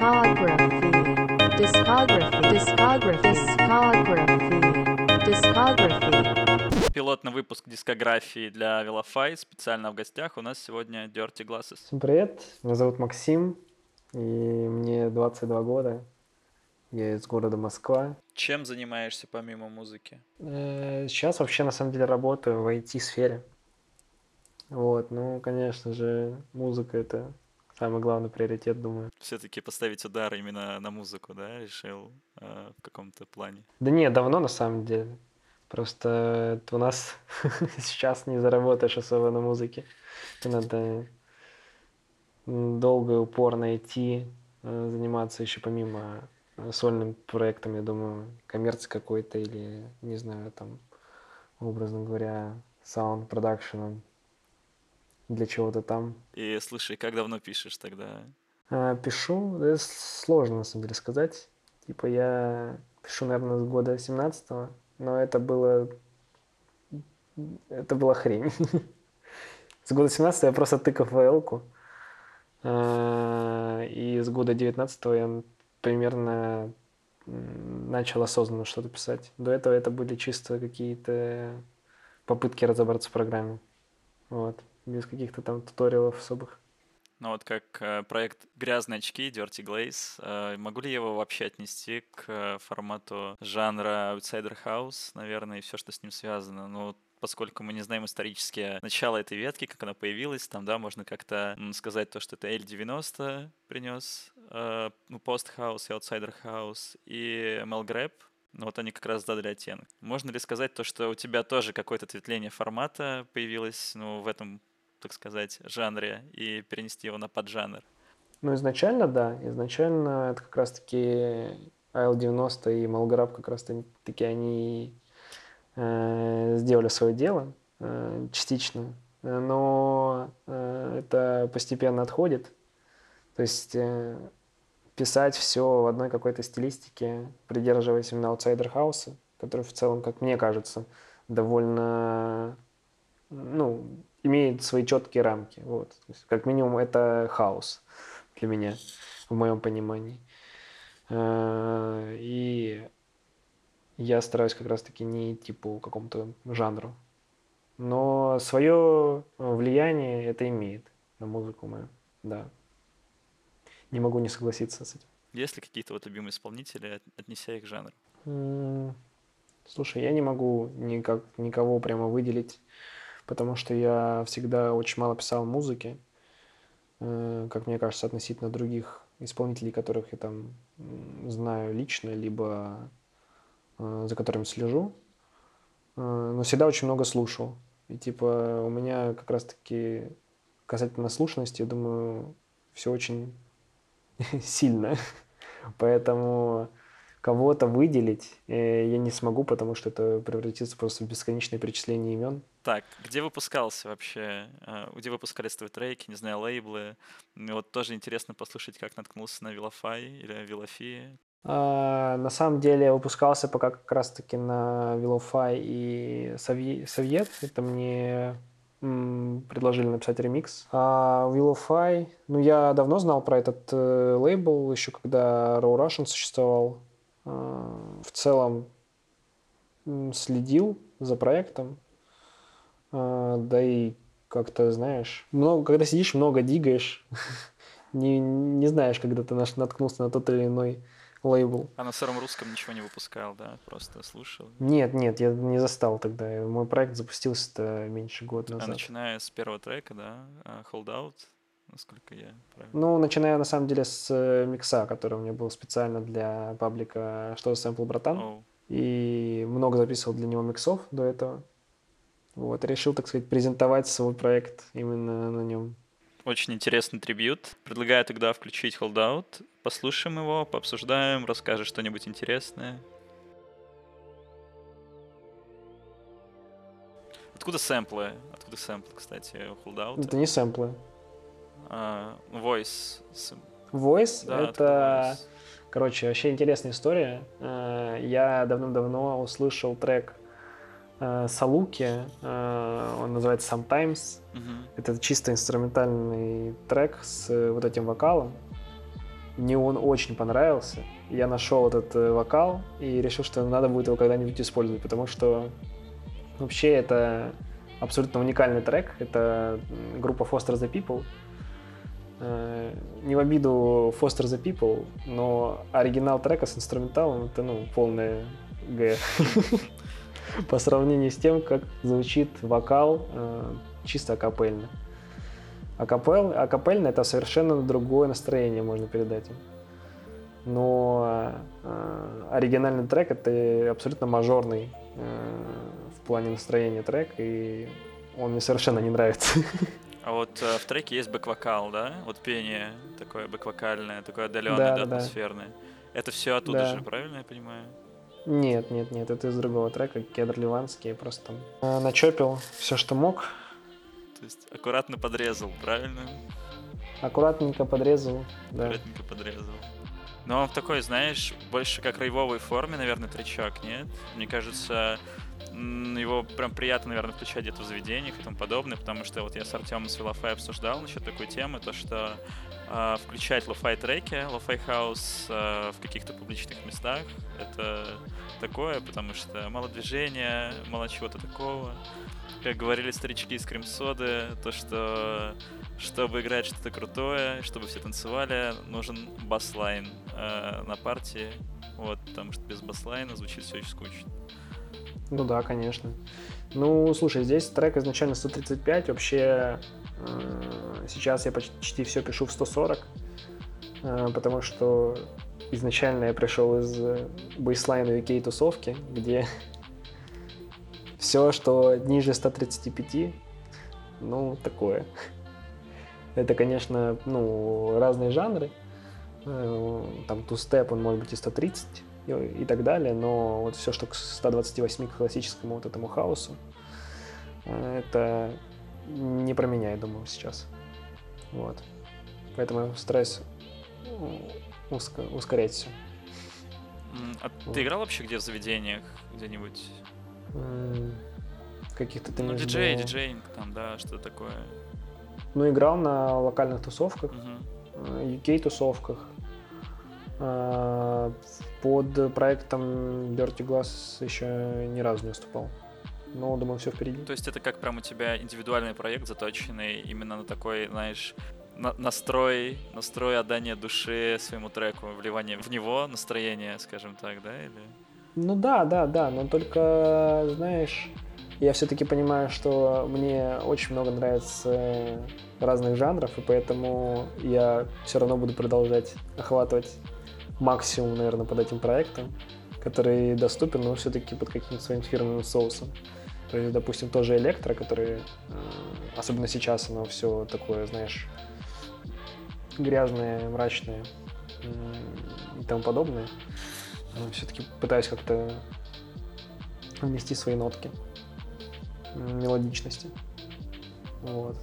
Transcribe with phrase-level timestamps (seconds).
[0.00, 0.56] Discography.
[1.60, 2.40] Discography.
[2.54, 3.32] Discography.
[5.26, 5.26] Discography.
[5.26, 6.92] Discography.
[6.94, 9.36] Пилотный выпуск дискографии для Velofy.
[9.36, 11.76] Специально в гостях у нас сегодня Dirty Glasses.
[11.84, 13.58] Всем привет, меня зовут Максим,
[14.14, 16.02] и мне 22 года.
[16.92, 18.16] Я из города Москва.
[18.32, 20.18] Чем занимаешься помимо музыки?
[20.38, 23.42] Э, Сейчас вообще на самом деле работаю в IT-сфере.
[24.70, 27.30] Вот, ну, конечно же, музыка это
[27.80, 29.10] самый главный приоритет, думаю.
[29.18, 33.64] Все-таки поставить удар именно на музыку, да, решил э, в каком-то плане?
[33.80, 35.16] Да не, давно на самом деле.
[35.68, 37.16] Просто у нас
[37.78, 39.84] сейчас не заработаешь особо на музыке.
[40.44, 41.06] Надо
[42.46, 44.26] долго и упорно идти,
[44.62, 46.28] э, заниматься еще помимо
[46.58, 50.78] э, сольным проектом, я думаю, коммерции какой-то или, не знаю, там,
[51.60, 54.02] образно говоря, саунд продакшеном
[55.30, 56.14] для чего-то там.
[56.34, 58.22] И слушай, как давно пишешь тогда?
[58.68, 61.48] А, Пишу, да, сложно на самом деле сказать.
[61.86, 64.46] Типа я пишу, наверное, с года 17
[64.98, 65.88] но это было...
[67.70, 68.50] Это была хрень.
[69.84, 71.62] С года 17 я просто тыкал в VL-ку.
[72.62, 75.42] А, И с года 19 я
[75.80, 76.70] примерно
[77.26, 79.32] начал осознанно что-то писать.
[79.38, 81.54] До этого это были чисто какие-то
[82.26, 83.58] попытки разобраться в программе.
[84.28, 84.62] Вот.
[84.86, 86.60] Без каких-то там туториалов особых.
[87.20, 91.44] Ну вот как э, проект «Грязные очки» Dirty Glaze, э, могу ли я его вообще
[91.46, 96.66] отнести к э, формату жанра Outsider House, наверное, и все, что с ним связано?
[96.66, 101.04] Ну, поскольку мы не знаем исторические начало этой ветки, как она появилась, там, да, можно
[101.04, 107.84] как-то сказать то, что это L90 принес, э, ну, House и Outsider House, и Mel
[107.84, 108.12] Grab,
[108.52, 109.86] ну, вот они как раз задали оттенок.
[110.00, 114.60] Можно ли сказать то, что у тебя тоже какое-то ответвление формата появилось, ну, в этом,
[115.00, 117.82] так сказать, жанре, и перенести его на поджанр?
[118.42, 119.38] Ну, изначально, да.
[119.42, 121.46] Изначально это как раз-таки
[121.92, 124.94] AL90 и Malgrab как раз-таки они
[125.76, 132.52] э, сделали свое дело э, частично, но э, это постепенно отходит.
[133.36, 134.16] То есть э,
[134.94, 140.20] писать все в одной какой-то стилистике, придерживаясь именно outsider house а, который в целом, как
[140.20, 140.84] мне кажется,
[141.28, 142.56] довольно,
[143.30, 143.84] ну,
[144.22, 145.60] имеет свои четкие рамки.
[145.60, 145.96] Вот.
[146.28, 147.82] Как минимум, это хаус
[148.36, 148.76] для меня,
[149.28, 150.18] в моем понимании.
[151.08, 152.88] Э, И
[153.96, 156.94] я стараюсь как раз-таки не идти по какому-то жанру.
[157.78, 160.86] Но свое влияние это имеет
[161.18, 161.88] на музыку мою,
[162.22, 162.48] да.
[163.90, 165.06] Не могу не согласиться с этим.
[165.32, 167.92] Есть ли какие-то вот любимые исполнители, от- отнеся их к жанру?
[169.66, 172.60] Слушай, я не могу никак, никого прямо выделить,
[173.30, 175.96] потому что я всегда очень мало писал музыки,
[176.98, 180.52] э, как мне кажется, относительно других исполнителей, которых я там
[181.28, 182.90] знаю лично, либо
[183.78, 184.92] э, за которыми слежу.
[185.96, 187.54] Э, Но всегда очень много слушал.
[187.86, 190.08] И типа у меня как раз-таки
[190.66, 192.34] касательно слушанности, я думаю,
[192.72, 193.32] все очень
[194.42, 194.96] сильно.
[195.78, 196.68] Поэтому
[197.20, 202.42] кого-то выделить я не смогу, потому что это превратится просто в бесконечное перечисление имен.
[202.62, 204.48] Так, где выпускался вообще?
[204.66, 206.96] э, Где выпускались твои треки, не знаю, лейблы?
[207.36, 211.18] Вот тоже интересно послушать, как наткнулся на Вилофай или Вилофи.
[211.42, 217.30] А, на самом деле выпускался пока как раз-таки на Willowfy и Сове- Совет.
[217.40, 218.36] Это мне
[218.80, 220.66] предложили написать ремикс.
[220.70, 226.80] А Willowfy, ну я давно знал про этот э, лейбл, еще когда Raw Russian существовал.
[227.24, 228.66] А, в целом
[230.12, 231.78] следил за проектом.
[232.92, 233.94] А, да и
[234.28, 237.04] как-то, знаешь, много, когда сидишь, много дигаешь,
[237.92, 240.82] не, не знаешь, когда ты наш- наткнулся на тот или иной
[241.22, 241.68] лейбл.
[241.76, 243.58] А на сыром русском ничего не выпускал, да?
[243.66, 244.48] Просто слушал.
[244.58, 246.24] Нет, нет, я не застал тогда.
[246.46, 248.68] Мой проект запустился меньше года А назад.
[248.70, 251.14] начиная с первого трека, да, а, Hold Out,
[251.70, 252.78] насколько я правильно.
[252.80, 257.34] Ну, начиная на самом деле с э, микса, который у меня был специально для паблика
[257.36, 258.44] «Что за сэмпл, братан?» Оу.
[258.68, 261.42] И много записывал для него миксов до этого.
[262.40, 265.74] Вот, решил, так сказать, презентовать свой проект именно на нем.
[266.24, 267.54] Очень интересный трибют.
[267.64, 269.44] Предлагаю тогда включить Out.
[269.62, 272.80] Послушаем его, пообсуждаем, расскажешь что-нибудь интересное.
[277.34, 278.12] Откуда сэмплы?
[278.32, 280.02] Откуда сэмплы, кстати, у Out?
[280.02, 280.72] Это не сэмплы.
[281.68, 283.02] А, voice.
[283.70, 285.26] Voice Да, это, voice?
[285.68, 287.22] короче, вообще интересная история.
[287.40, 290.14] Э, Я давным-давно услышал трек
[291.00, 294.20] э, Салуки, э, он называется Sometimes.
[294.34, 294.66] Мгм.
[294.76, 298.32] Это чисто инструментальный трек с э, вот этим вокалом.
[299.36, 300.78] мне он очень понравился.
[301.08, 305.48] Я нашел этот э, вокал и решил, что надо будет его когда-нибудь использовать, потому что
[306.38, 307.32] вообще это
[307.80, 308.94] абсолютно уникальный трек.
[308.98, 309.58] Это
[309.98, 311.02] группа Foster the People.
[313.02, 318.26] Не в обиду Foster the People, но оригинал трека с инструменталом это ну полная
[318.68, 318.96] Г.
[320.48, 323.52] По сравнению с тем, как звучит вокал э,
[323.84, 324.68] чисто акапельно.
[325.78, 329.36] Акапель, акапельно это совершенно другое настроение можно передать им.
[330.46, 331.32] Но
[331.62, 335.00] э, оригинальный трек это абсолютно мажорный э,
[335.96, 337.68] в плане настроения трек, и
[338.18, 339.40] он мне совершенно не нравится.
[340.02, 341.92] А вот э, в треке есть бэк-вокал, да?
[342.06, 344.96] Вот пение такое бэк-вокальное, такое Да, отдаленное, да, да, да.
[344.96, 345.48] атмосферное.
[345.92, 346.66] Это все оттуда Да.
[346.74, 347.64] же, правильно я понимаю?
[348.26, 352.76] Нет, нет, нет, это из другого трека, Кедр Ливанский, я просто там э, начопил все,
[352.76, 353.28] что мог,
[354.18, 356.02] То есть аккуратно подрезал, правильно?
[357.00, 358.64] аккуратненько подрезал, да.
[358.64, 359.54] Аккуратненько подрезал.
[360.26, 363.86] Но он в такой, знаешь, больше как рейвовой форме, наверное, тречок, нет?
[364.16, 364.98] Мне кажется,
[365.52, 369.44] его прям приятно, наверное, включать где-то в заведениях и тому подобное, потому что вот я
[369.44, 372.16] с Артемом с Вилофай обсуждал насчет такой темы, то что
[372.68, 377.02] а, включать lo-fi треки, lo-fi хаус а, в каких-то публичных местах,
[377.38, 377.98] это
[378.40, 381.74] такое, потому что мало движения, мало чего-то такого.
[382.42, 385.34] Как говорили старички из Кремсоды, то что
[385.78, 391.32] чтобы играть что-то крутое, чтобы все танцевали, нужен баслайн э, на партии.
[391.76, 394.10] Вот, потому что без баслайна звучит все очень скучно.
[395.10, 395.92] Ну да, конечно.
[396.54, 399.58] Ну, слушай, здесь трек изначально 135, вообще
[399.98, 402.78] э, сейчас я почти все пишу в 140,
[403.82, 404.96] э, потому что
[405.50, 407.08] изначально я пришел из э,
[407.38, 409.26] бейслайна UK тусовки, где
[410.98, 413.12] все, что ниже 135,
[414.00, 414.86] ну, такое.
[416.14, 418.50] Это, конечно, ну, разные жанры.
[419.26, 423.72] Э, Там тустеп, он может быть и 130 и, и так далее, но вот все,
[423.72, 426.36] что к 128 к классическому вот этому хаосу,
[427.44, 428.32] э, это
[428.88, 430.46] не про меня, я думаю, сейчас.
[431.32, 431.56] Вот.
[432.36, 433.20] Поэтому я стараюсь
[433.98, 435.68] у- уско- ускорять все.
[437.22, 437.54] А Вот.
[437.54, 438.82] ты играл вообще где в заведениях
[439.14, 439.70] где-нибудь?
[441.76, 444.32] Каких-то ты Ну, диджей, диджейнг там, да, что такое.
[445.34, 447.12] Ну, играл на локальных тусовках,
[447.74, 448.98] э, UK-тусовках.
[450.20, 451.10] Э,
[451.62, 454.26] Под проектом Dirty Glass еще
[454.68, 455.48] ни разу не выступал.
[456.14, 457.02] Но, думаю, все впереди.
[457.04, 461.14] То есть это как прям у тебя индивидуальный проект, заточенный именно на такой, знаешь,
[461.56, 467.52] на- настрой, настрой отдания души своему треку, вливание в него, настроение, скажем так, да, или...
[468.16, 470.90] Ну да, да, да, но только, знаешь,
[471.38, 474.98] я все-таки понимаю, что мне очень много нравится
[475.38, 479.72] разных жанров, и поэтому я все равно буду продолжать охватывать
[480.40, 482.12] максимум, наверное, под этим проектом,
[482.62, 485.70] который доступен, но все-таки под каким-то своим фирменным соусом.
[486.30, 488.00] То есть, допустим, тоже электро, который, э,
[488.96, 491.08] особенно сейчас, оно все такое, знаешь,
[492.58, 493.84] грязное, мрачное
[495.40, 496.06] и тому подобное.
[497.12, 498.32] Все-таки пытаюсь как-то
[499.80, 500.70] внести свои нотки
[501.94, 502.90] мелодичности.
[504.02, 504.36] Вот.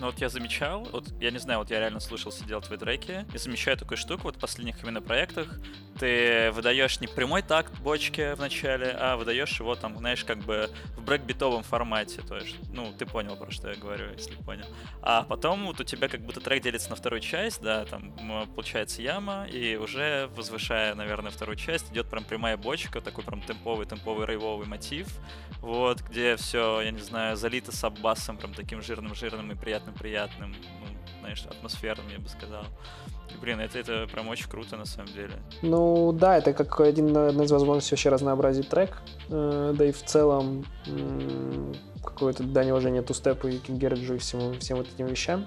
[0.00, 3.26] Ну вот я замечал, вот я не знаю, вот я реально слушал, сидел твои треки,
[3.34, 5.60] и замечаю такую штуку вот в последних именно проектах,
[5.98, 10.70] ты выдаешь не прямой такт бочки в начале, а выдаешь его там, знаешь, как бы
[10.96, 14.64] в брейкбитовом формате, то есть, ну, ты понял, про что я говорю, если понял.
[15.02, 18.14] А потом вот у тебя как будто трек делится на вторую часть, да, там
[18.54, 23.84] получается яма, и уже возвышая, наверное, вторую часть, идет прям прямая бочка, такой прям темповый,
[23.84, 25.08] темповый рейвовый мотив,
[25.58, 29.54] вот, где все, я не знаю, залито саббасом, прям таким жирным-жирным и
[29.92, 32.64] приятным-приятным, ну, знаешь, атмосферным, я бы сказал.
[33.32, 35.34] И, блин, это, это прям очень круто, на самом деле.
[35.62, 40.02] Ну да, это как один, одна из возможностей вообще разнообразить трек, э, да и в
[40.04, 40.64] целом
[42.02, 45.46] какое-то дань уважения тустепу и кингериджу и всему, всем вот этим вещам.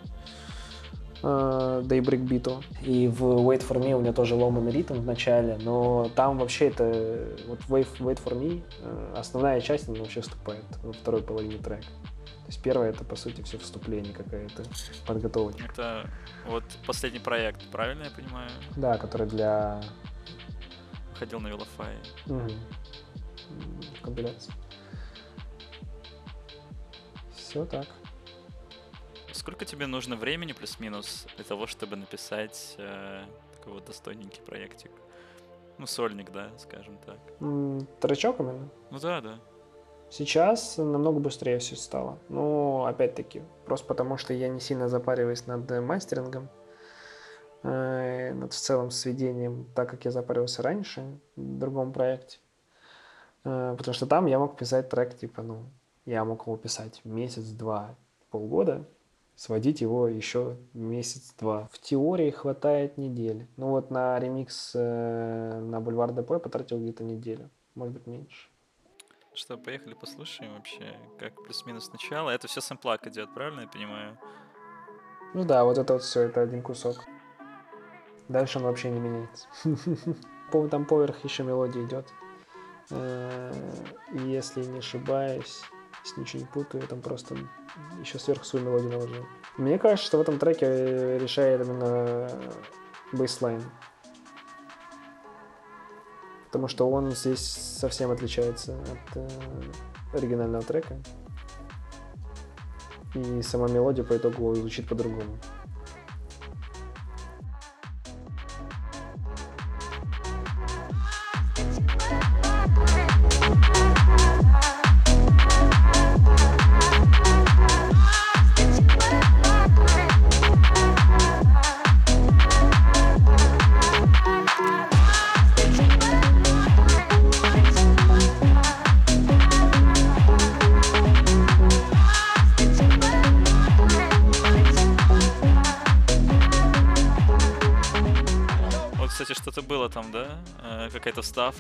[1.24, 2.62] Э, да и брейкбиту.
[2.82, 6.68] И в Wait For Me у меня тоже ломанный ритм в начале, но там вообще
[6.68, 11.58] это, вот Wait, Wait For Me, э, основная часть, она вообще вступает во второй половине
[11.58, 11.86] трека.
[12.54, 14.64] Есть первое это, по сути, все вступление какая-то,
[15.08, 15.64] подготовочка.
[15.66, 16.08] Это
[16.46, 18.52] вот последний проект, правильно я понимаю?
[18.76, 19.82] Да, который для
[21.16, 21.98] Ходил на Велофай.
[22.28, 22.52] Мгм.
[22.52, 24.54] М, компиляции.
[27.36, 27.88] Все так.
[29.32, 33.26] Сколько тебе нужно времени плюс-минус для того, чтобы написать э,
[33.58, 34.92] такой вот достойненький проектик?
[35.80, 37.18] Ну, сольник, да, скажем так.
[37.42, 38.70] М, Тречок именно.
[38.92, 39.40] Ну да, да.
[40.16, 42.20] Сейчас намного быстрее все стало.
[42.30, 46.50] Но опять-таки, просто потому что я не сильно запариваюсь над э, мастерингом.
[47.64, 51.02] э, над в целом сведением, так как я запарился раньше
[51.36, 52.38] в другом проекте.
[53.44, 55.64] Э, потому что там я мог писать трек, типа, ну,
[56.06, 57.96] я мог его писать месяц, два,
[58.30, 58.86] полгода,
[59.36, 61.70] сводить его еще месяц-два.
[61.72, 63.48] В теории хватает недели.
[63.58, 68.53] Ну вот на ремикс на Бульвар ДП потратил где-то неделю, может быть меньше.
[69.36, 72.30] Что, поехали послушаем вообще, как плюс-минус начало.
[72.30, 74.18] Это все сэмплак идет, правильно я понимаю?
[75.34, 77.04] Ну да, вот это вот все, это один кусок.
[78.30, 79.48] Дальше он вообще не меняется.
[80.70, 82.14] Там поверх еще мелодия идет.
[82.92, 83.52] Э,
[84.14, 85.64] если не ошибаюсь,
[86.04, 87.36] если ничего не путаю, я там просто
[88.02, 89.26] еще сверху свою мелодию наложил.
[89.58, 92.30] Мне кажется, что в этом треке решает именно
[93.14, 93.64] бейслайн.
[96.54, 99.28] Потому что он здесь совсем отличается от э,
[100.14, 101.00] оригинального трека.
[103.16, 105.40] И сама мелодия по итогу звучит по-другому.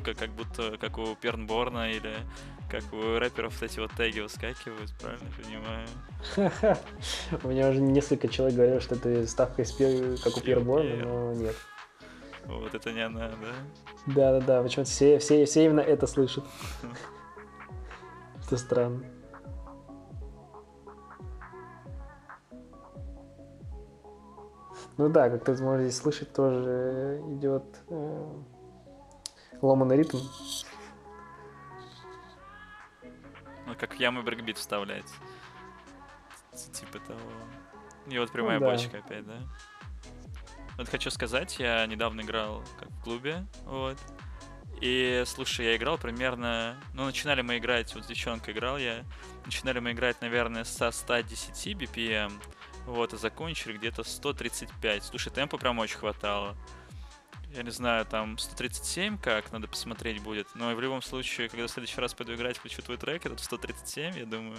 [0.03, 2.13] Вставка, как будто как у Пернборна или
[2.69, 6.77] как у рэперов эти вот теги выскакивают, правильно понимаю?
[7.43, 9.71] У меня уже несколько человек говорят, что это ставка из
[10.21, 11.55] как у Пернборна, но нет.
[12.45, 14.13] Вот это не она, да?
[14.13, 16.43] Да-да-да, почему-то все, все, все именно это слышат.
[18.45, 19.03] Это странно.
[24.97, 28.31] Ну да, как ты можешь слышать, тоже идет э,
[29.67, 30.19] ломаный ритм.
[33.65, 35.15] Ну, как в ямы брейкбит вставляется.
[36.73, 37.19] Типа того.
[38.07, 38.71] И вот прямая ну, да.
[38.71, 39.37] бочка опять, да?
[40.77, 43.97] Вот хочу сказать, я недавно играл как в клубе, вот.
[44.81, 46.75] И, слушай, я играл примерно...
[46.93, 49.03] Ну, начинали мы играть, вот с девчонкой играл я,
[49.45, 52.31] начинали мы играть, наверное, со 110 BPM,
[52.85, 55.03] вот, и закончили где-то 135.
[55.03, 56.57] Слушай, темпа прям очень хватало
[57.53, 60.47] я не знаю, там 137 как, надо посмотреть будет.
[60.55, 63.39] Но и в любом случае, когда в следующий раз пойду играть, включу твой трек, этот
[63.39, 64.57] 137, я думаю,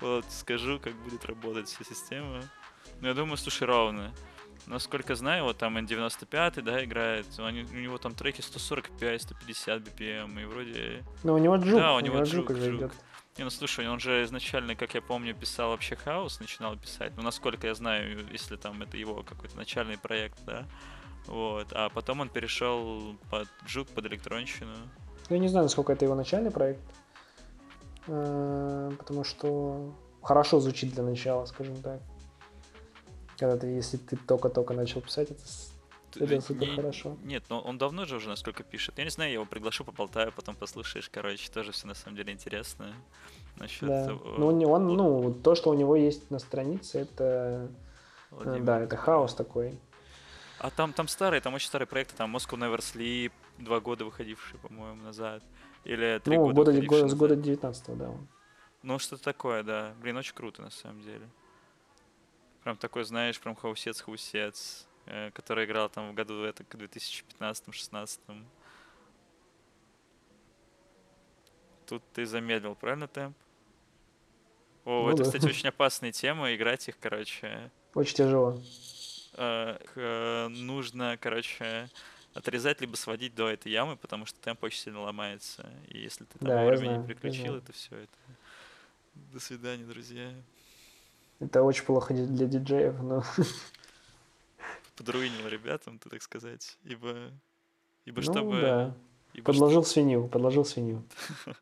[0.00, 2.42] вот скажу, как будет работать вся система.
[3.00, 4.12] Ну, я думаю, слушай, ровно.
[4.66, 10.42] Насколько знаю, вот там N95, да, играет, они, у него там треки 145, 150 BPM,
[10.42, 11.04] и вроде...
[11.24, 12.76] Ну, у него джук, да, у, у него, него джук, джук.
[12.76, 12.92] Идет.
[13.38, 17.12] Не, ну слушай, он же изначально, как я помню, писал вообще хаос, начинал писать.
[17.16, 20.66] Ну, насколько я знаю, если там это его какой-то начальный проект, да.
[21.26, 21.68] Вот.
[21.72, 24.72] А потом он перешел под джук, под электронщину.
[25.28, 26.80] Ну, я не знаю, насколько это его начальный проект.
[28.06, 32.00] Э, потому что хорошо звучит для начала, скажем так.
[33.38, 35.42] Когда ты, если ты только-только начал писать, это,
[36.24, 37.16] это супер не, хорошо.
[37.22, 38.98] Нет, но он давно же уже, насколько пишет.
[38.98, 41.08] Я не знаю, я его приглашу, поболтаю, потом послушаешь.
[41.08, 42.92] Короче, тоже все на самом деле интересно.
[43.56, 44.06] Насчет да.
[44.06, 44.34] Того...
[44.38, 47.68] Ну, он, он, ну, то, что у него есть на странице, это...
[48.30, 48.64] Владимир.
[48.64, 49.78] Да, это хаус такой.
[50.62, 54.60] А там, там старые, там очень старые проекты, там Moscow Never Sleep, два года выходившие,
[54.60, 55.42] по-моему, назад.
[55.82, 58.14] Или три ну, года, года, года с года 19 да.
[58.82, 59.92] Ну, что-то такое, да.
[60.00, 61.28] Блин, очень круто, на самом деле.
[62.62, 68.20] Прям такой, знаешь, прям хаусец-хаусец, э, который играл там в году это, к 2015-16.
[71.86, 73.36] Тут ты замедлил, правильно, темп?
[74.84, 75.24] О, ну, это, да.
[75.24, 77.72] кстати, очень опасная тема, играть их, короче.
[77.94, 78.60] Очень тяжело
[79.34, 81.88] нужно, короче,
[82.34, 85.68] отрезать либо сводить до этой ямы, потому что темп очень сильно ломается.
[85.88, 88.16] И если ты там да, вовремя знаю, не приключил, это все это.
[89.32, 90.32] До свидания, друзья.
[91.40, 93.24] Это очень плохо для диджеев, но.
[94.96, 96.78] Подруинил ребятам, ты так сказать.
[96.84, 97.30] Ибо.
[98.04, 98.60] Ибо ну, чтобы.
[98.60, 98.94] Да.
[99.34, 99.92] Ибо подложил что...
[99.92, 101.02] свинью, подложил свинью.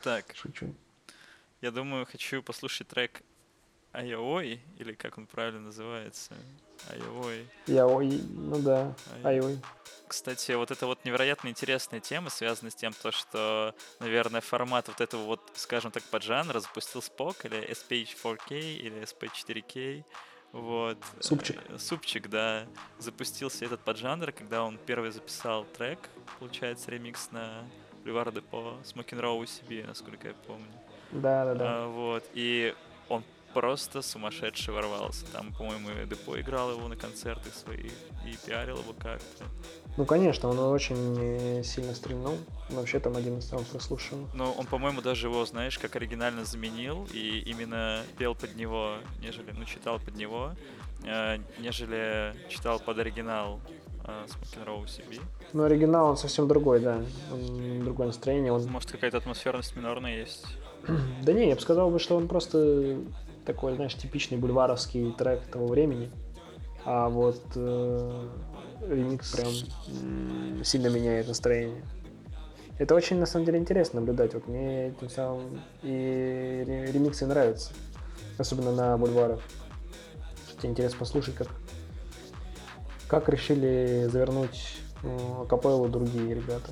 [0.00, 0.32] Так.
[0.36, 0.72] Шучу.
[1.60, 3.20] Я думаю, хочу послушать трек
[3.92, 6.34] Айой, или как он правильно называется?
[6.90, 7.46] Айой.
[7.66, 9.58] Яой, ну да, Айой.
[10.06, 15.00] Кстати, вот это вот невероятно интересная тема, связана с тем, то, что, наверное, формат вот
[15.00, 20.04] этого вот, скажем так, поджанра запустил Spock или SPH4K или SPH4K.
[20.52, 20.96] Вот.
[21.20, 21.60] Супчик.
[21.68, 22.66] Э, супчик, да.
[22.98, 25.98] Запустился этот поджанр, когда он первый записал трек,
[26.38, 27.64] получается, ремикс на
[28.04, 30.72] Boulevard по Smoking Row себе, насколько я помню.
[31.12, 31.64] Да, да, да.
[31.66, 32.24] А, вот.
[32.32, 32.74] И
[33.10, 35.24] он просто сумасшедший ворвался.
[35.32, 37.92] Там, по-моему, Депо играл его на концертах своих
[38.24, 39.44] и пиарил его как-то.
[39.96, 42.36] Ну, конечно, он очень сильно стрельнул.
[42.70, 44.32] Вообще там один из самых прослушанных.
[44.34, 49.50] Но он, по-моему, даже его, знаешь, как оригинально заменил и именно пел под него, нежели,
[49.52, 50.52] ну, читал под него,
[51.04, 53.60] э, нежели читал под оригинал
[54.04, 55.20] э, Smoking Row CB.
[55.52, 57.02] Ну, оригинал он совсем другой, да.
[57.32, 58.52] Он другое настроение.
[58.52, 58.64] Он...
[58.66, 60.46] Может, какая-то атмосферность минорная есть?
[61.22, 62.98] Да не, я бы сказал, бы, что он просто
[63.48, 66.10] такой, знаешь, типичный бульваровский трек того времени.
[66.84, 68.28] А вот э,
[68.88, 69.48] ремикс прям
[70.58, 71.82] м, сильно меняет настроение.
[72.78, 74.34] Это очень, на самом деле, интересно наблюдать.
[74.34, 77.72] Вот мне этим самым и ре- ремиксы нравятся.
[78.36, 79.40] Особенно на бульварах.
[80.50, 81.48] Что интересно послушать, как,
[83.08, 86.70] как решили завернуть э, капеллу другие ребята.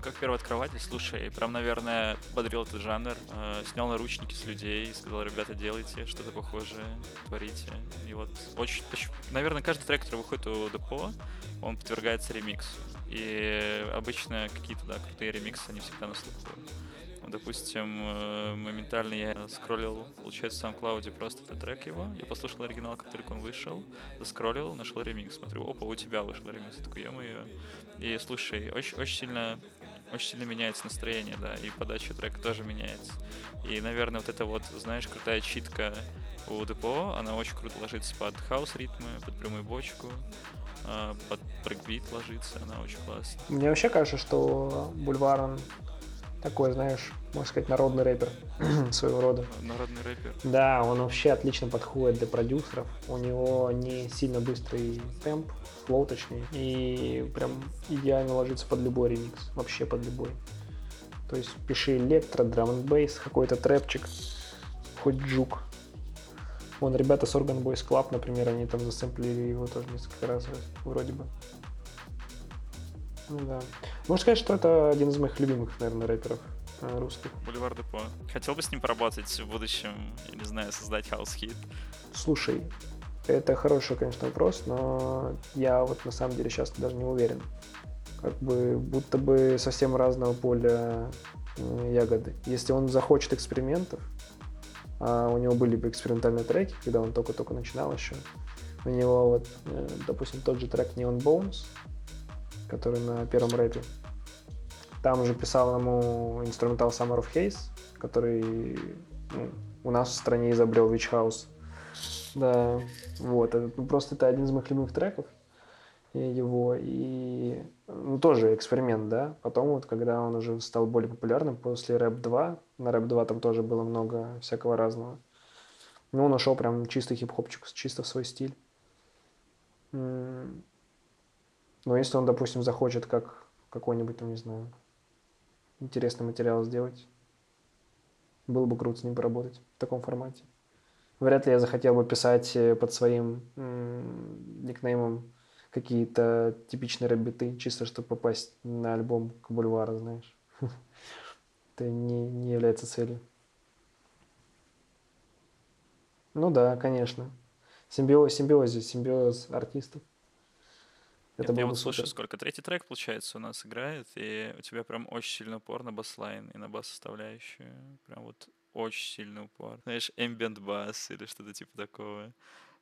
[0.00, 5.24] Ну, как первооткрыватель, слушай, прям, наверное, бодрил этот жанр, э, снял наручники с людей, сказал,
[5.24, 6.86] ребята, делайте что-то похожее,
[7.26, 7.70] творите.
[8.08, 8.82] И вот очень,
[9.30, 11.12] наверное, каждый трек, который выходит у Депо,
[11.60, 12.80] он подвергается ремиксу.
[13.08, 16.48] И обычно какие-то, да, крутые ремиксы, они всегда на слуху.
[17.28, 22.96] Допустим, э, моментально я скроллил, получается, в SoundCloud просто этот трек его, я послушал оригинал,
[22.96, 23.84] как только он вышел,
[24.18, 27.12] заскроллил, нашел ремикс, смотрю, опа, у тебя вышел ремикс, я такой, ё
[27.98, 29.60] И слушай, очень, очень сильно
[30.12, 33.12] очень сильно меняется настроение, да, и подача трека тоже меняется.
[33.64, 35.94] И, наверное, вот эта вот, знаешь, крутая читка
[36.48, 40.08] у Депо, она очень круто ложится под хаус ритмы, под прямую бочку,
[40.84, 43.42] а, под брейкбит ложится, она очень классная.
[43.48, 45.60] Мне вообще кажется, что Бульвар, он
[46.42, 48.28] такой, знаешь, можно сказать, народный рэпер
[48.90, 49.44] своего рода.
[49.62, 50.34] Народный рэпер.
[50.44, 52.86] Да, он вообще отлично подходит для продюсеров.
[53.08, 55.50] У него не сильно быстрый темп,
[55.86, 57.52] флоу точнее, и прям
[57.88, 60.30] идеально ложится под любой ремикс, вообще под любой.
[61.28, 64.02] То есть пиши электро, драм н бейс, какой-то трэпчик,
[65.02, 65.62] хоть джук.
[66.80, 70.46] Вон ребята с Organ Boys Club, например, они там засэмплили его тоже несколько раз
[70.84, 71.26] вроде бы.
[73.30, 73.60] Ну да.
[74.08, 76.38] Можно сказать, что это один из моих любимых, наверное, рэперов
[76.80, 77.30] э, русских.
[77.46, 78.00] Бульвар Депо.
[78.32, 79.92] Хотел бы с ним поработать в будущем,
[80.28, 81.54] я не знаю, создать хаус-хит.
[82.12, 82.62] Слушай,
[83.28, 87.40] это хороший, конечно, вопрос, но я вот на самом деле сейчас даже не уверен.
[88.20, 91.10] Как бы будто бы совсем разного поля
[91.56, 92.34] э, ягоды.
[92.46, 94.00] Если он захочет экспериментов,
[94.98, 98.16] а у него были бы экспериментальные треки, когда он только-только начинал еще.
[98.84, 101.64] У него вот, э, допустим, тот же трек Neon Bones,
[102.70, 103.82] который на первом рэпе.
[105.02, 107.58] Там же писал ему инструментал Summer of Haze,
[107.98, 108.78] который
[109.34, 109.50] ну,
[109.84, 111.46] у нас в стране изобрел Witch House.
[112.34, 112.80] Да,
[113.18, 115.26] вот, это, ну, просто это один из моих любимых треков
[116.12, 119.36] и его, и ну, тоже эксперимент, да.
[119.42, 123.40] Потом вот, когда он уже стал более популярным после Рэп 2, на Рэп 2 там
[123.40, 125.18] тоже было много всякого разного.
[126.12, 128.56] Ну, он нашел прям чистый хип-хопчик, чисто в свой стиль.
[129.92, 130.64] М,
[131.84, 134.70] Но если он, допустим, захочет как какой-нибудь, там, не знаю,
[135.78, 137.06] интересный материал сделать,
[138.46, 140.44] было бы круто с ним поработать в таком формате.
[141.20, 143.42] Вряд ли я захотел бы писать э, под своим
[144.62, 145.32] никнеймом
[145.70, 150.36] какие-то типичные рэп-биты, чисто чтобы попасть на альбом к бульвару, знаешь.
[151.76, 153.20] Это не, не является целью.
[156.34, 157.30] Ну да, конечно.
[157.88, 160.02] Симбиоз, симбиозе, симбиоз артистов.
[161.40, 165.06] Это я вот слушаю, сколько третий трек, получается, у нас играет, и у тебя прям
[165.10, 167.98] очень сильный упор на бас-лайн и на бас-составляющую.
[168.06, 169.80] Прям вот очень сильный упор.
[169.84, 172.32] Знаешь, ambient бас или что-то типа такого.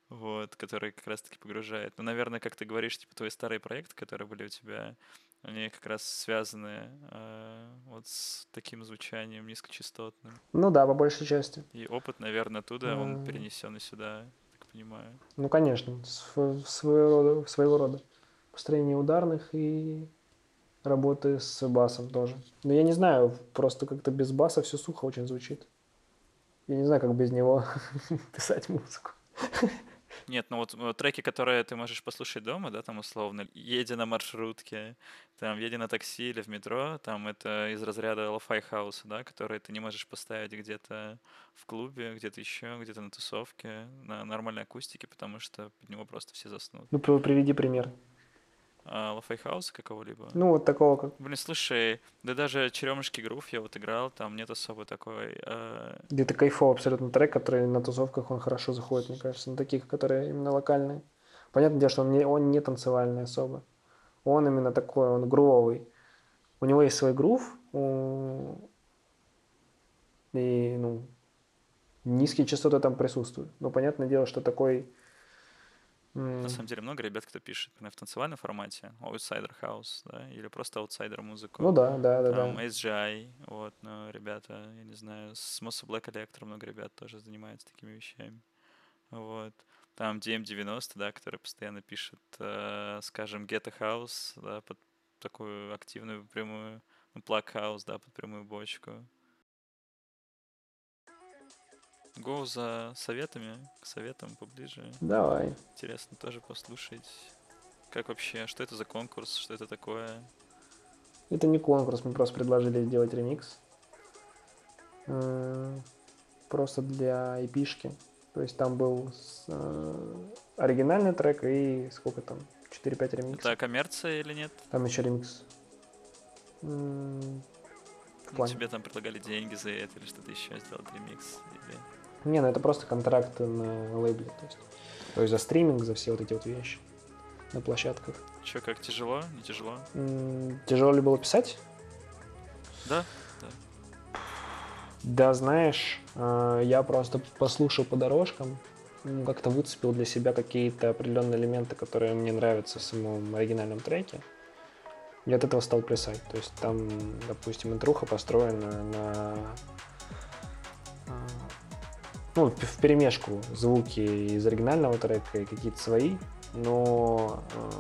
[0.09, 1.92] Вот, который как раз-таки погружает.
[1.99, 4.97] Ну, наверное, как ты говоришь, типа твои старые проекты, которые были у тебя,
[5.42, 10.33] они как раз связаны э, вот с таким звучанием низкочастотным.
[10.53, 11.62] Ну да, по большей части.
[11.75, 14.27] И опыт, наверное, оттуда, он перенесен и сюда,
[14.59, 15.18] так понимаю.
[15.37, 18.03] Ну, конечно, св- своего рода, своего рода.
[18.59, 20.09] Построение ударных и
[20.83, 22.35] работы с басом тоже.
[22.64, 25.68] Но я не знаю, просто как-то без баса все сухо очень звучит.
[26.66, 27.64] Я не знаю, как без него
[28.35, 29.12] писать музыку.
[30.27, 34.07] Нет, ну вот э, треки, которые ты можешь послушать дома, да, там условно, едя на
[34.07, 34.97] маршрутке,
[35.38, 39.61] там, едя на такси или в метро, там это из разряда lo-fi хауса, да, которые
[39.61, 41.21] ты не можешь поставить где-то
[41.55, 46.35] в клубе, где-то еще, где-то на тусовке, на нормальной акустике, потому что под него просто
[46.35, 46.88] все заснут.
[46.90, 47.92] Ну, при- приведи пример.
[48.90, 50.31] А lo-fi хауса какого-либо?
[50.35, 54.48] Ну, вот такого, как Блин, слушай, да даже Черемушки Грув я вот играл, там нет
[54.51, 55.37] особо такой...
[55.44, 59.87] э, где-то кайфовый абсолютно трек, который на тусовках он хорошо заходит, мне кажется, на таких,
[59.87, 61.03] которые именно локальные.
[61.53, 63.62] Понятное дело, что он не, он не танцевальный особо.
[64.24, 65.87] Он именно такой, он грувовый.
[66.61, 68.57] У него есть свой грув, у-
[70.33, 71.03] и, ну,
[72.05, 73.51] Низкие частоты там присутствуют.
[73.61, 74.88] Но понятное дело, что такой...
[76.14, 80.31] м, На самом деле много ребят, кто пишет например, в танцевальном формате, Outsider House, да,
[80.31, 81.62] или просто Outsider музыку.
[81.62, 82.62] Ну да, да, да, Там да.
[82.64, 87.66] SGI, вот, ну, ребята, я не знаю, с Mossa Black Electro много ребят тоже занимаются
[87.66, 88.40] такими вещами.
[89.11, 89.55] Вот.
[89.97, 94.79] Там DM90, да, который постоянно пишет, э, скажем, Ghetto House, да, под
[95.21, 96.83] такую активную прямую,
[97.14, 99.05] ну, Plug House, да, под прямую бочку.
[102.22, 104.92] Go за советами, к советам поближе.
[105.00, 105.54] Давай.
[105.72, 107.09] Интересно тоже послушать.
[107.90, 110.22] Как вообще, что это за конкурс, что это такое?
[111.31, 113.59] Это не конкурс, мы просто предложили сделать ремикс.
[116.48, 117.90] Просто для эпишки.
[118.35, 119.12] То есть там был
[119.48, 120.14] э,
[120.57, 122.38] оригинальный трек и сколько там?
[122.70, 123.46] 4-5 ремиксов.
[123.46, 124.52] Это коммерция или нет?
[124.70, 125.42] Там еще ремикс.
[126.62, 127.42] Ну,
[128.46, 131.38] тебе там предлагали деньги за это или что-то еще сделать ремикс?
[131.52, 131.98] Или...
[132.24, 134.26] Не, ну это просто контракт на лейбле.
[134.26, 134.59] То есть,
[135.14, 136.78] то есть за стриминг, за все вот эти вот вещи
[137.52, 138.14] на площадках.
[138.44, 139.22] Че, как тяжело?
[139.37, 139.74] Не тяжело?
[140.66, 141.59] Тяжело ли было писать?
[142.87, 143.04] Да?
[145.02, 148.59] Да, знаешь, э, я просто послушал по дорожкам,
[149.24, 154.20] как-то выцепил для себя какие-то определенные элементы, которые мне нравятся в самом оригинальном треке.
[155.24, 156.20] И от этого стал плясать.
[156.31, 156.88] То есть там,
[157.28, 159.37] допустим, интруха построена на...
[162.37, 166.17] э, Ну, в перемешку звуки из оригинального трека и какие-то свои,
[166.55, 167.71] но э,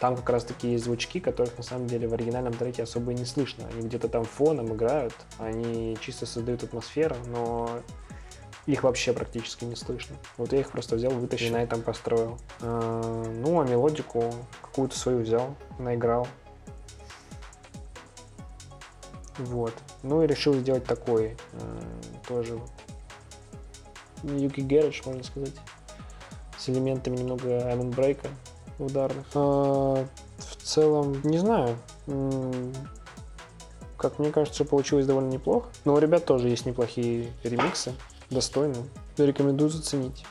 [0.00, 3.24] там как раз-таки есть звучки, которых на самом деле в оригинальном треке особо и не
[3.24, 3.64] слышно.
[3.72, 7.80] Они где-то там фоном играют, они чисто создают атмосферу, но
[8.66, 10.16] их вообще практически не слышно.
[10.36, 12.38] Вот я их просто взял, вытащил, и на этом построил.
[12.60, 16.28] А, Ну, а мелодику какую-то свою взял, наиграл.
[19.38, 19.72] Вот.
[20.02, 21.82] Ну и решил сделать такой э,
[22.26, 22.60] тоже
[24.22, 25.54] Юки Garage, можно сказать,
[26.58, 28.28] с элементами немного Amon брейка
[28.78, 29.26] ударных.
[29.34, 30.06] А,
[30.38, 31.76] в целом, не знаю.
[33.96, 35.68] Как мне кажется, получилось довольно неплохо.
[35.84, 37.92] Но у ребят тоже есть неплохие ремиксы,
[38.30, 38.84] достойные.
[39.16, 40.24] Рекомендую заценить.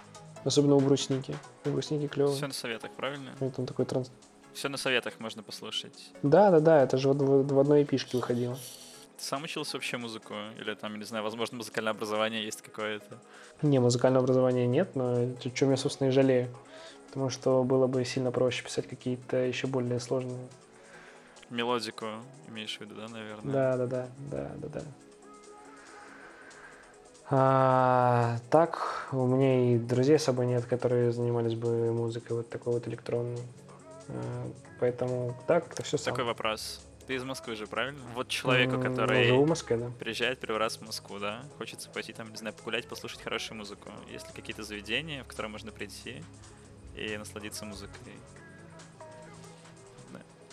[0.46, 1.36] Особенно у брусники.
[1.66, 2.38] У брусники клевые.
[2.38, 3.32] Все на советах, правильно?
[3.42, 4.10] Это такой транс...
[4.54, 6.12] Все на советах можно послушать.
[6.24, 8.58] Да, да, да, это же в, в- в одной эпишке выходило.
[9.18, 10.36] Ты сам учился вообще музыку?
[10.60, 13.18] Или там, я не знаю, возможно, музыкальное образование есть какое-то?
[13.64, 16.50] Не, музыкального образования нет, но чем я, собственно, и жалею.
[17.08, 20.48] Потому что было бы сильно проще писать какие-то еще более сложные.
[21.50, 22.06] Мелодику
[22.50, 23.54] имеешь в виду, да, наверное?
[23.54, 24.82] Да, да, да, да, да, да.
[27.30, 32.74] А, так, у меня и друзей с собой нет, которые занимались бы музыкой вот такой
[32.74, 33.42] вот электронной.
[34.10, 36.14] А, поэтому, да, как-то все сам.
[36.14, 36.87] Такой вопрос.
[37.08, 38.02] Ты из Москвы же, правильно?
[38.16, 39.92] Вот человеку, который Живу в Москве, да.
[39.98, 43.90] приезжает первый раз в Москву, да, хочется пойти там, не знаю, погулять, послушать хорошую музыку.
[44.12, 46.22] Есть ли какие-то заведения, в которые можно прийти
[46.98, 48.14] и насладиться музыкой?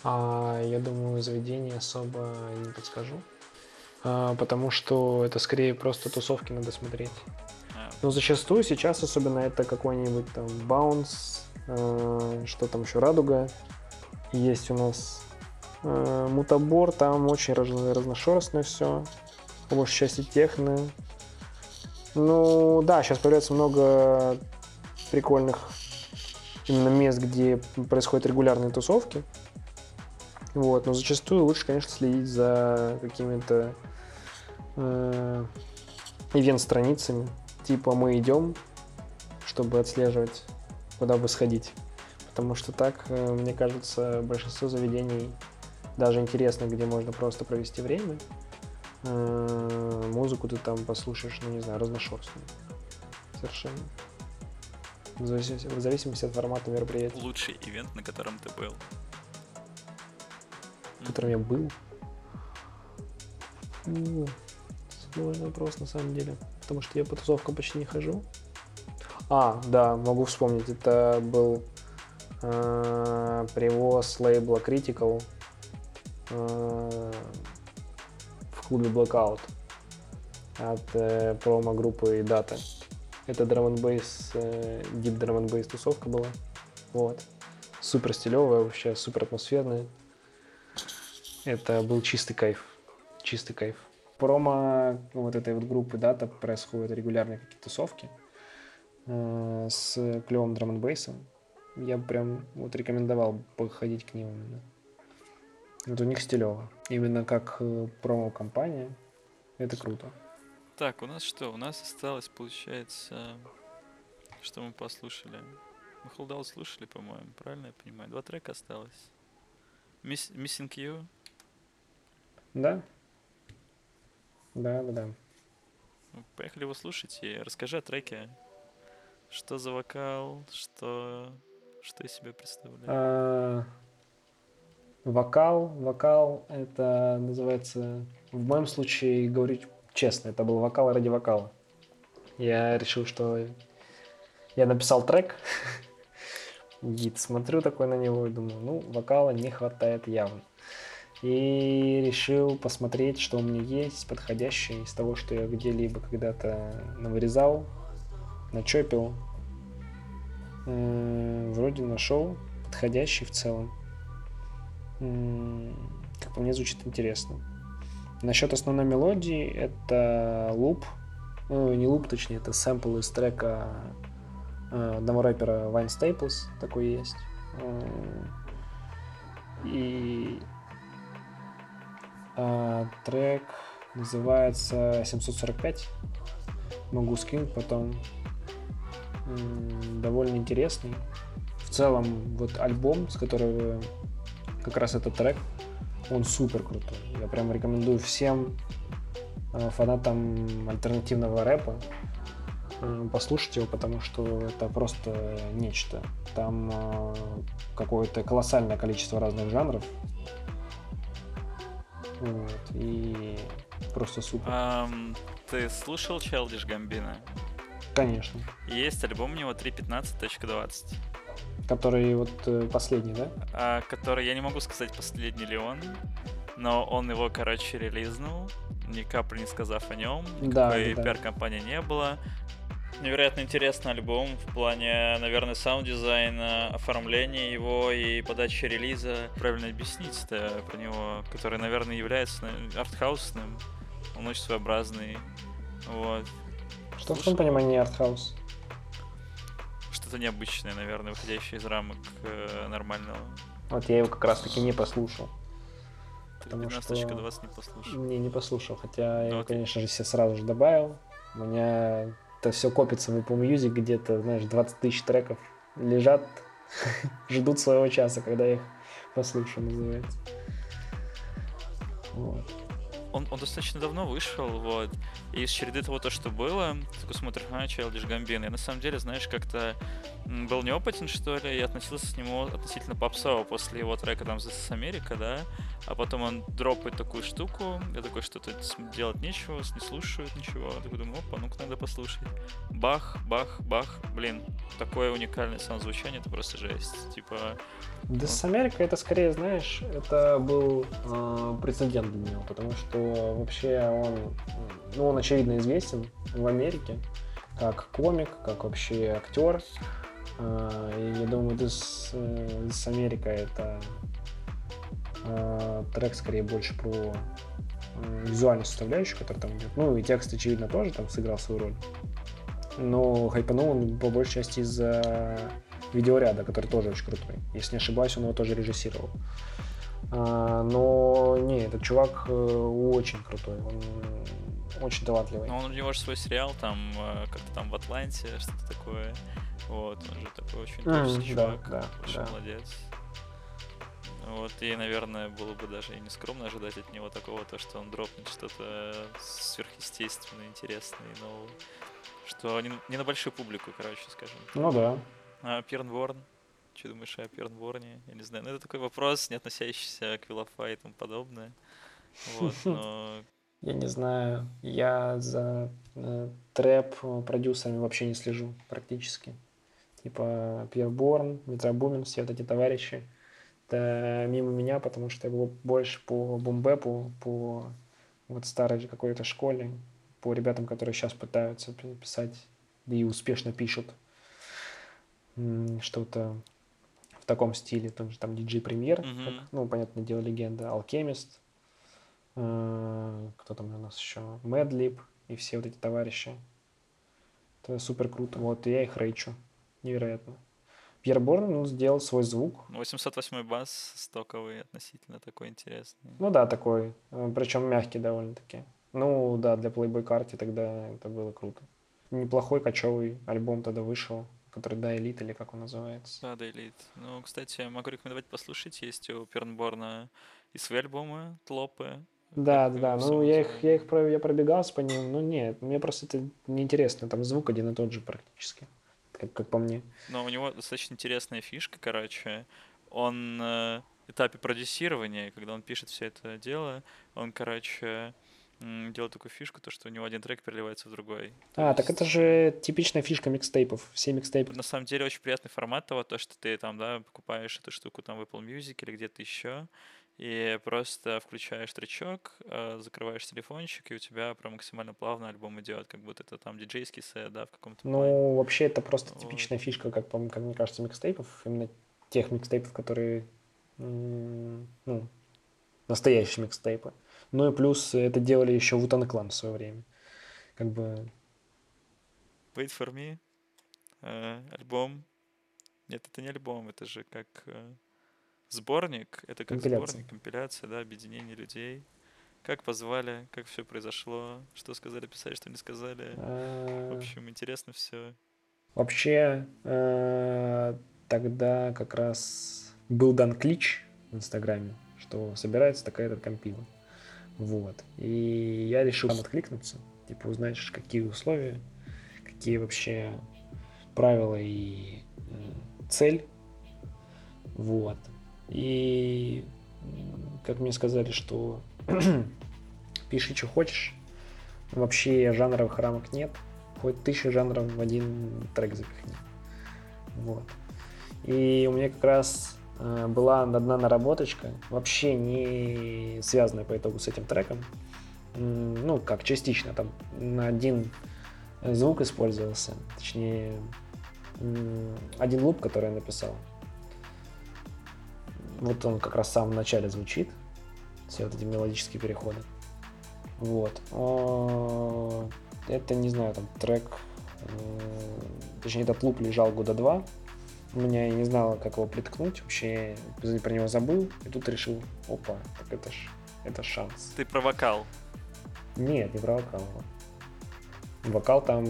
[0.03, 3.19] А, я думаю, заведение особо не подскажу.
[4.05, 7.11] А, потому что это скорее просто тусовки надо смотреть.
[7.75, 13.49] А, Но зачастую сейчас особенно это какой-нибудь там баунс, э, что там еще, радуга.
[14.31, 15.24] Есть у нас
[15.85, 19.03] мутабор, там очень раз- разношерстное все.
[19.69, 20.77] По большей части техно.
[22.15, 24.37] Ну да, сейчас появляется много
[25.11, 25.69] прикольных
[26.67, 27.57] именно мест, где
[27.89, 29.23] происходят регулярные тусовки.
[30.53, 33.75] Вот, но зачастую лучше, конечно, следить за какими-то
[34.77, 35.45] э,
[36.33, 37.27] ивент-страницами.
[37.65, 38.55] Типа мы идем,
[39.45, 40.43] чтобы отслеживать,
[40.97, 41.73] куда бы сходить.
[42.29, 45.29] Потому что так, э, мне кажется, большинство заведений
[45.97, 48.17] даже интересно, где можно просто провести время.
[49.03, 52.45] Э, Музыку ты там послушаешь, ну не знаю, разношерстную.
[53.39, 53.77] Совершенно.
[55.15, 58.73] В зависимости, в зависимости от формата мероприятия, лучший ивент, на котором ты был.
[61.01, 61.71] в котором я был.
[63.85, 64.25] Ну,
[65.13, 66.35] Сложный вопрос на самом деле.
[66.61, 68.23] Потому что я по тусовкам почти не хожу.
[69.29, 70.67] А, да, могу вспомнить.
[70.67, 71.63] Это был
[72.41, 75.23] э, привоз лейбла Critical
[76.29, 77.11] в
[78.67, 79.39] клубе Blackout
[80.57, 82.57] от э, промо-группы Data.
[83.27, 84.33] Это drum and bass,
[85.01, 86.27] deep drum and bass тусовка была.
[86.93, 87.21] Вот.
[87.81, 89.85] Супер стилевая вообще, супер атмосферная.
[91.45, 92.65] Это был чистый кайф.
[93.21, 93.75] Чистый кайф.
[94.17, 98.09] Промо вот этой вот группы Data происходят регулярные какие-то тусовки
[99.07, 101.27] э, с клевым драм н бейсом.
[101.75, 104.61] Я прям вот рекомендовал походить к ним именно.
[105.85, 106.67] Вот у них стилево.
[106.89, 108.91] Именно как э, промо-компания.
[109.59, 110.11] Это круто.
[110.77, 111.49] Так, у нас что?
[111.49, 113.37] У нас осталось, получается,
[114.41, 115.39] что мы послушали.
[116.03, 118.09] Мы Out слушали, по-моему, правильно я понимаю?
[118.09, 119.11] Два трека осталось.
[120.03, 121.05] Miss, Missing You.
[122.53, 122.81] Да?
[124.53, 125.07] Да, да, да.
[126.13, 128.29] Ну, Поехали его слушать и расскажи о треке.
[129.29, 131.31] Что за вокал, что,
[131.81, 133.65] что из себя представляет.
[135.05, 139.59] Вокал, вокал, это называется, в моем случае, говорю
[139.93, 141.51] честно, это был вокал ради вокала.
[142.39, 143.45] Я решил, что
[144.55, 145.35] я написал трек,
[146.81, 150.41] и смотрю такой на него и думаю, ну, вокала не хватает явно.
[151.21, 157.67] И решил посмотреть, что у меня есть подходящее из того, что я где-либо когда-то навырезал,
[158.51, 159.13] начопил.
[160.65, 163.71] М, Вроде нашел подходящий в целом.
[164.99, 167.39] Как по мне звучит интересно.
[168.21, 170.85] Насчет основной мелодии это луп.
[171.49, 173.67] Ну, не луп, точнее, это сэмпл из трека
[174.71, 177.15] э, одного рэпера Вайн Стейплс, такой есть.
[177.61, 178.27] М,
[179.65, 180.39] И
[182.37, 183.43] а, трек
[183.95, 185.87] называется 745.
[186.91, 187.93] Могу скинуть потом.
[190.01, 190.93] Довольно интересный.
[191.59, 192.03] В целом,
[192.37, 193.81] вот альбом, с которого
[194.65, 195.37] как раз этот трек,
[196.09, 196.97] он супер крутой.
[197.21, 198.57] Я прям рекомендую всем
[199.53, 201.75] э, фанатам альтернативного рэпа
[202.81, 206.01] э, послушать его, потому что это просто нечто.
[206.33, 207.15] Там э,
[207.75, 209.83] какое-то колоссальное количество разных жанров.
[212.21, 213.37] Вот, и
[213.93, 214.47] просто супер.
[214.47, 215.15] Ам,
[215.49, 217.15] ты слушал Childish Gambino?
[217.93, 218.39] Конечно.
[218.67, 220.95] Есть альбом у него 3.15.20,
[221.67, 223.29] Который вот э, последний, да?
[223.53, 225.79] а, который, я не могу сказать, последний ли он,
[226.57, 228.49] но он его, короче, релизнул,
[228.87, 231.03] ни капли не сказав о нем, никакой да, да.
[231.03, 232.19] пиар-кампании не было.
[233.01, 239.29] Невероятно интересный альбом в плане, наверное, саунд-дизайна, оформления его и подачи релиза.
[239.35, 243.57] Правильно объяснить-то про него, который, наверное, является артхаусным.
[244.17, 245.17] Он очень своеобразный.
[245.89, 246.25] Вот.
[246.97, 247.35] Что в Слушал.
[247.35, 248.35] том понимании артхаус?
[250.15, 253.17] Что-то необычное, наверное, выходящее из рамок э, нормального.
[253.69, 255.27] Вот я его как раз таки не послушал.
[256.41, 257.99] Ты Потому что- 15.20 не послушал.
[257.99, 260.95] Не, не послушал, хотя я Ну, его, конечно же, все сразу же добавил.
[261.35, 265.37] У меня это все копится в Apple Music, где-то, знаешь, 20 тысяч треков
[265.75, 266.25] лежат,
[267.29, 268.61] ждут своего часа, когда их
[269.15, 270.17] послушаю, называется.
[272.13, 272.45] Вот.
[273.15, 274.89] Он, он достаточно давно вышел, вот.
[275.31, 278.43] И из череды того, то, что было, такой смотришь, а, Childish Gambino.
[278.43, 279.73] Я на самом деле, знаешь, как-то
[280.25, 284.49] был неопытен, что ли, и относился к нему относительно попсово после его трека там «This
[284.49, 285.39] is America», да,
[285.87, 290.71] а потом он дропает такую штуку, я такой, что-то с- делать нечего, не слушают ничего,
[290.73, 292.23] я такой думаю, опа, ну-ка надо послушать.
[292.71, 294.43] Бах, бах, бах, блин,
[294.79, 297.37] такое уникальное саунд-звучание, это просто жесть, типа,
[298.03, 303.79] Да с Америка это скорее, знаешь, это был э, прецедент для него, потому что вообще
[303.87, 304.35] он,
[304.95, 306.97] ну, он очевидно известен в Америке
[307.59, 309.61] как комик, как вообще актер.
[310.39, 313.79] Э, я думаю, This, э, This America это
[315.25, 319.69] э, трек скорее больше про э, визуальную составляющую, которая там идет.
[319.75, 321.75] Ну и текст, очевидно, тоже там сыграл свою роль.
[322.77, 325.39] Но хайпанул он по большей части из-за
[325.93, 327.35] видеоряда, который тоже очень крутой.
[327.53, 329.09] Если не ошибаюсь, он его тоже режиссировал.
[330.11, 333.81] Но не, этот чувак э, очень крутой, он
[334.81, 335.47] очень талантливый.
[335.47, 339.13] Ну, он, у него же свой сериал, там, э, как-то там в Атланте, что-то такое.
[339.67, 342.31] Вот, он же такой очень да, чувак, да, большой да.
[342.31, 342.75] молодец.
[344.27, 347.79] Вот, и, наверное, было бы даже и не скромно ожидать от него такого, то, что
[347.79, 351.49] он дропнет что-то сверхъестественное, интересное и новое.
[352.25, 354.37] Что не, не на большую публику, короче, скажем.
[354.55, 354.97] Ну да.
[355.43, 356.17] А Пирнворн?
[356.75, 358.01] Что думаешь о Пирнворне?
[358.07, 358.43] Я не знаю.
[358.43, 361.51] Ну, это такой вопрос, не относящийся к Вилофа и тому подобное.
[362.25, 363.23] Вот, но
[363.61, 369.33] Я не знаю, я за э, трэп продюсерами вообще не слежу практически.
[370.03, 373.03] Типа Пьер Борн, Метробумин, все вот эти товарищи.
[373.67, 377.71] Это мимо меня, потому что я был больше по бумбэпу, по
[378.27, 379.71] вот старой какой-то школе,
[380.21, 382.35] по ребятам, которые сейчас пытаются пи- писать
[382.85, 383.87] и успешно пишут
[385.81, 386.35] что-то
[387.25, 387.89] в таком стиле.
[387.89, 389.25] Там же там DJ Премьер, Мгм.
[389.25, 391.41] как, ну, понятное дело, легенда, Алкемист,
[392.35, 394.21] Э, кто там у нас еще?
[394.43, 396.35] Мэдлиб и все вот эти товарищи.
[397.63, 398.39] Это супер круто.
[398.39, 399.33] Вот, и я их рейчу.
[399.83, 400.35] Невероятно.
[401.01, 402.65] Пьер Борн ну, сделал свой звук.
[402.69, 406.11] 808 бас стоковый относительно такой интересный.
[406.19, 406.93] Ну да, такой.
[407.09, 408.63] Причем мягкий довольно-таки.
[408.91, 411.61] Ну да, для Playboy карте тогда это было круто.
[412.11, 416.21] Неплохой кочевый альбом тогда вышел, который Да Элит или как он называется.
[416.21, 416.73] Да, да, Элит.
[416.95, 418.81] Ну, кстати, могу рекомендовать послушать.
[418.81, 420.09] Есть у Пернборна
[420.53, 421.99] и свои альбомы, тлопы.
[422.31, 425.61] Да, да, э, ну я их, я их про- я пробегался по ним, но нет,
[425.61, 428.67] мне просто это неинтересно, там звук один и тот же практически,
[429.13, 429.81] как, как по мне.
[430.09, 432.45] Но у него достаточно интересная фишка, короче.
[432.89, 436.83] Он на этапе продюсирования, когда он пишет все это дело,
[437.15, 438.13] он, короче,
[438.61, 441.33] м, делает такую фишку, то, что у него один трек переливается в другой.
[441.53, 444.53] То А, так есть- это же типичная фишка микстейпов, все микстейпы.
[444.53, 448.01] На самом деле очень приятный формат того, то, что ты там, да, покупаешь эту штуку
[448.01, 449.67] там в Apple Music или где-то еще,
[450.17, 455.87] и просто включаешь тречок, э, закрываешь телефончик, и у тебя прям максимально плавно альбом идет,
[455.87, 457.97] как будто это там диджейский сет, да, в каком-то плане.
[458.13, 459.21] Ну, вообще это просто Вот.
[459.21, 461.67] типичная фишка, как, по- как мне кажется, микстейпов, именно
[462.09, 463.27] тех микстейпов, которые,
[463.77, 465.07] ну,
[465.89, 466.93] настоящие микстейпы.
[467.31, 469.83] Ну и плюс это делали еще Вутан Клан в свое время.
[470.55, 471.09] Как бы,
[472.55, 473.17] Wait for me,
[474.01, 475.03] э, альбом.
[475.89, 477.73] Нет, это не альбом, это же как э,
[478.49, 479.87] сборник, это как Компиляция.
[479.87, 481.83] сборник, компиляция, да, объединение людей.
[482.43, 486.13] Как позвали, как все произошло, что сказали, писали, что не сказали.
[486.15, 488.13] В э, общем, интересно все.
[488.73, 490.77] Вообще, э,
[491.09, 496.65] тогда как раз был дан клич в Инстаграме, что собирается такая-то компила.
[497.37, 497.83] Вот.
[497.97, 501.59] И я решил там откликнуться, типа узнать, какие условия,
[502.23, 503.11] какие вообще
[503.93, 505.51] правила и э,
[505.89, 506.25] цель.
[507.55, 507.97] Вот.
[508.49, 509.45] И
[510.45, 511.61] как мне сказали, что
[513.09, 513.93] пиши, что хочешь.
[514.71, 516.31] Вообще жанровых рамок нет.
[516.81, 519.13] Хоть тысячу жанров в один трек запихни.
[520.17, 520.43] Вот.
[521.23, 527.25] И у меня как раз была одна наработочка, вообще не связанная по итогу с этим
[527.25, 527.63] треком.
[528.35, 530.91] Ну, как частично, там на один
[531.63, 533.53] звук использовался, точнее,
[535.17, 536.35] один луп, который я написал.
[538.59, 540.29] Вот он как раз в самом начале звучит,
[541.07, 542.37] все вот эти мелодические переходы.
[543.39, 543.81] Вот.
[543.91, 545.29] О,
[545.67, 546.83] Это, не знаю, там трек,
[547.41, 547.47] э,
[548.61, 550.03] точнее, этот луп лежал года два.
[550.75, 554.09] У меня я не знала, как его приткнуть, вообще я про него забыл.
[554.25, 556.09] И тут решил, опа, так это ж,
[556.43, 557.13] это шанс.
[557.15, 557.85] Ты про вокал.
[558.75, 559.63] Нет, не про вокал.
[561.05, 561.65] Вокал там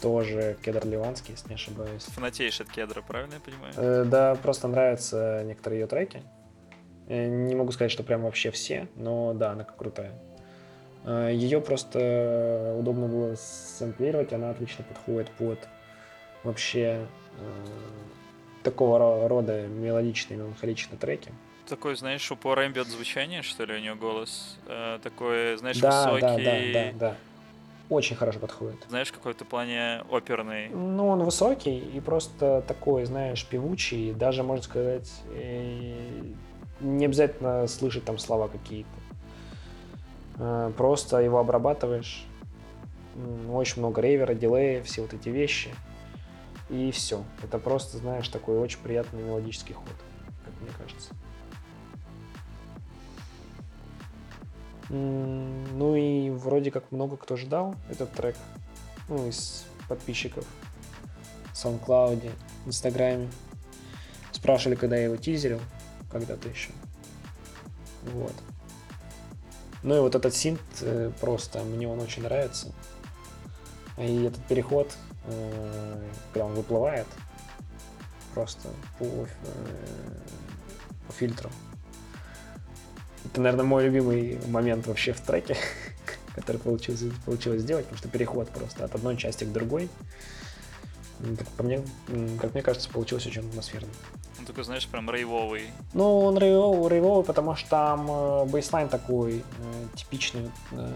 [0.00, 2.04] тоже Кедр Ливанский, если не ошибаюсь.
[2.04, 3.72] Фанатеешь от кедра, правильно я понимаю?
[3.76, 6.22] Э, Да, просто нравятся некоторые ее треки.
[7.08, 10.12] Э, Не могу сказать, что прям вообще все, но да, она крутая.
[11.04, 15.58] Э, Ее просто удобно было сэмплировать, она отлично подходит под
[16.42, 17.06] вообще
[18.62, 21.30] такого ро- рода мелодичные, меланхоличные треки.
[21.68, 24.58] Такой, знаешь, упор ambient звучание, что ли, у нее голос?
[24.66, 26.44] Э, такой, знаешь, Да, высокий.
[26.44, 27.16] да, да, да, да.
[27.90, 28.78] Очень хорошо подходит.
[28.88, 30.68] Знаешь, какой-то плане оперный.
[30.68, 34.12] Ну, он высокий и просто такой, знаешь, певучий.
[34.12, 36.22] Даже, можно сказать, э,
[36.80, 38.88] не обязательно слышать там слова какие-то.
[40.38, 42.24] Э, Просто его обрабатываешь.
[43.50, 45.70] Очень много ревера, дилея, все вот эти вещи.
[46.70, 47.24] И все.
[47.42, 49.88] Это просто, знаешь, такой очень приятный мелодический ход,
[50.44, 51.14] как мне кажется.
[54.88, 58.36] Ну и вроде как много кто ждал этот трек.
[59.08, 60.46] Ну, из подписчиков.
[61.52, 62.30] В SoundCloud,
[62.64, 63.28] в Инстаграме.
[64.32, 65.60] Спрашивали, когда я его тизерил.
[66.10, 66.70] Когда-то еще.
[68.12, 68.34] Вот.
[69.82, 72.72] Ну и вот этот синт э, просто, мне он очень нравится.
[73.98, 74.96] И этот переход,
[75.26, 76.08] э,
[76.40, 77.06] он выплывает,
[78.34, 79.26] просто по, э,
[81.06, 81.50] по фильтру.
[83.24, 85.56] Это, наверное, мой любимый момент вообще в треке,
[86.34, 89.88] который получилось, получилось сделать, потому что переход просто от одной части к другой.
[91.20, 91.82] М, Так, по мне,
[92.40, 93.88] как мне кажется, получилось очень атмосферно.
[94.38, 95.70] Он такой, знаешь, прям рейвовый.
[95.94, 99.42] Ну, он рейвовый, рейвовый, потому что там э, бейслайн такой э,
[99.96, 100.94] типичный э,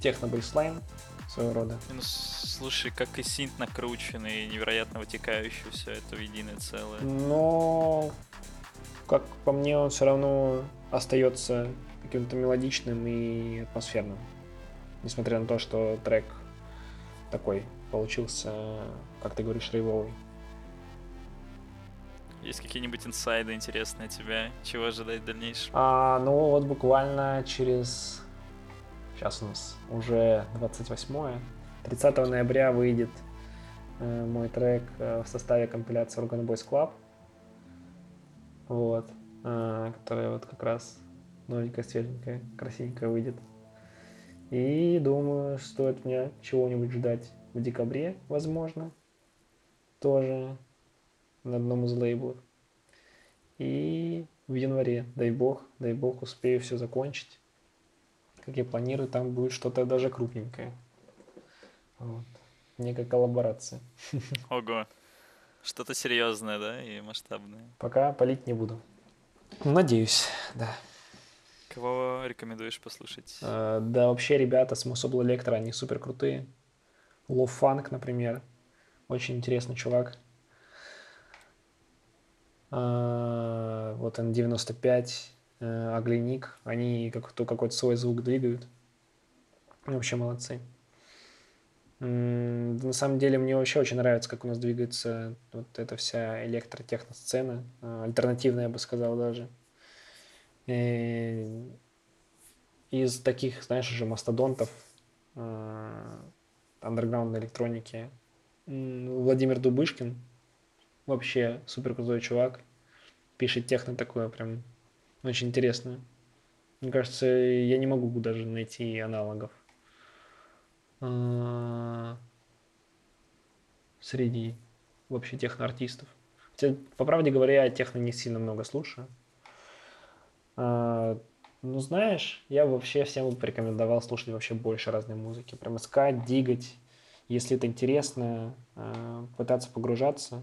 [0.00, 0.80] техно-бейслайн
[1.30, 1.78] своего рода.
[1.90, 7.00] Ну, слушай, как и синт накрученный, невероятно вытекающий все это в единое целое.
[7.00, 8.10] Но,
[9.06, 11.68] как по мне, он все равно остается
[12.02, 14.18] каким-то мелодичным и атмосферным.
[15.02, 16.24] Несмотря на то, что трек
[17.30, 18.52] такой получился,
[19.22, 20.12] как ты говоришь, рейвовый.
[22.42, 24.50] Есть какие-нибудь инсайды интересные тебя?
[24.62, 25.70] Чего ожидать в дальнейшем?
[25.74, 28.22] А, ну вот буквально через...
[29.20, 31.40] Сейчас у нас уже 28
[31.84, 33.10] 30 ноября выйдет
[33.98, 36.90] э, мой трек э, в составе компиляции Organ Boys Club.
[38.68, 39.10] Вот.
[39.44, 40.98] э, которая вот как раз
[41.48, 43.34] новенькая, свеженькая, красивенькая выйдет.
[44.48, 48.90] И думаю, стоит мне чего-нибудь ждать в декабре, возможно,
[49.98, 50.56] тоже
[51.44, 52.38] на одном из лейблов.
[53.58, 57.39] И в январе, дай бог, дай бог, успею все закончить
[58.44, 60.72] как я планирую, там будет что-то даже крупненькое.
[61.98, 62.24] Вот.
[62.78, 63.80] Некая коллаборация.
[64.50, 64.86] Ого.
[65.62, 67.68] Что-то серьезное, да, и масштабное.
[67.78, 68.80] Пока палить не буду.
[69.64, 70.74] Ну, надеюсь, да.
[71.68, 73.38] Кого рекомендуешь послушать?
[73.42, 76.46] А, да, вообще ребята с Мусобла Лектора, они супер крутые.
[77.28, 78.42] Лов Фанк, например.
[79.08, 80.18] Очень интересный чувак.
[82.70, 88.66] А, вот он 95 Э, Огляник, они как-то какой-то свой звук двигают.
[89.86, 90.60] Ну, вообще молодцы.
[91.98, 97.14] На самом деле мне вообще очень нравится, как у нас двигается вот эта вся электротехно
[97.14, 99.48] сцена, э, альтернативная, я бы сказал даже.
[100.66, 101.68] Э,
[102.90, 104.70] из таких, знаешь, уже мастодонтов
[106.80, 108.10] андерграундной электроники
[108.66, 110.16] Владимир Дубышкин,
[111.06, 112.60] вообще супер крутой чувак,
[113.36, 114.64] пишет техно такое прям
[115.22, 116.00] очень интересное.
[116.80, 119.50] Мне кажется, я не могу даже найти аналогов.
[121.00, 122.18] А,
[124.00, 124.56] Среди
[125.08, 126.08] вообще техно-артистов.
[126.52, 129.08] Хотя, по правде говоря, я техно не сильно много слушаю.
[130.56, 131.18] А,
[131.62, 135.54] Ну, знаешь, я вообще всем бы порекомендовал слушать вообще больше разной музыки.
[135.56, 136.74] Прям искать, дигать.
[137.28, 140.42] Если это интересно, а, пытаться погружаться.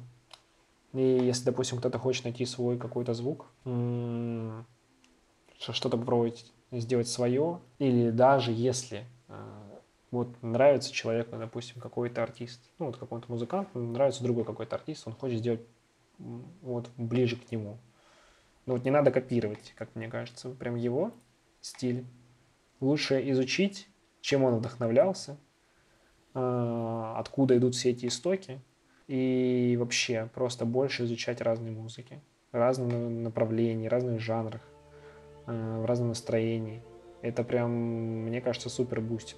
[0.94, 3.48] И если, допустим, кто-то хочет найти свой какой-то звук,
[5.60, 9.80] что-то попробовать сделать свое, или даже если а,
[10.12, 15.14] вот нравится человеку, допустим, какой-то артист, ну вот какой-то музыкант, нравится другой какой-то артист, он
[15.14, 15.62] хочет сделать
[16.18, 17.78] вот ближе к нему.
[18.66, 21.14] Но вот не надо копировать, как мне кажется, прям его
[21.62, 22.06] стиль.
[22.80, 23.88] Лучше изучить,
[24.22, 25.38] чем он вдохновлялся,
[26.34, 28.62] а, откуда идут все эти истоки,
[29.08, 34.62] и вообще просто больше изучать разные музыки, разных на- направлений, разных жанрах,
[35.45, 36.84] а, в разном настроении.
[37.22, 39.38] Это прям, мне кажется, супер бустит.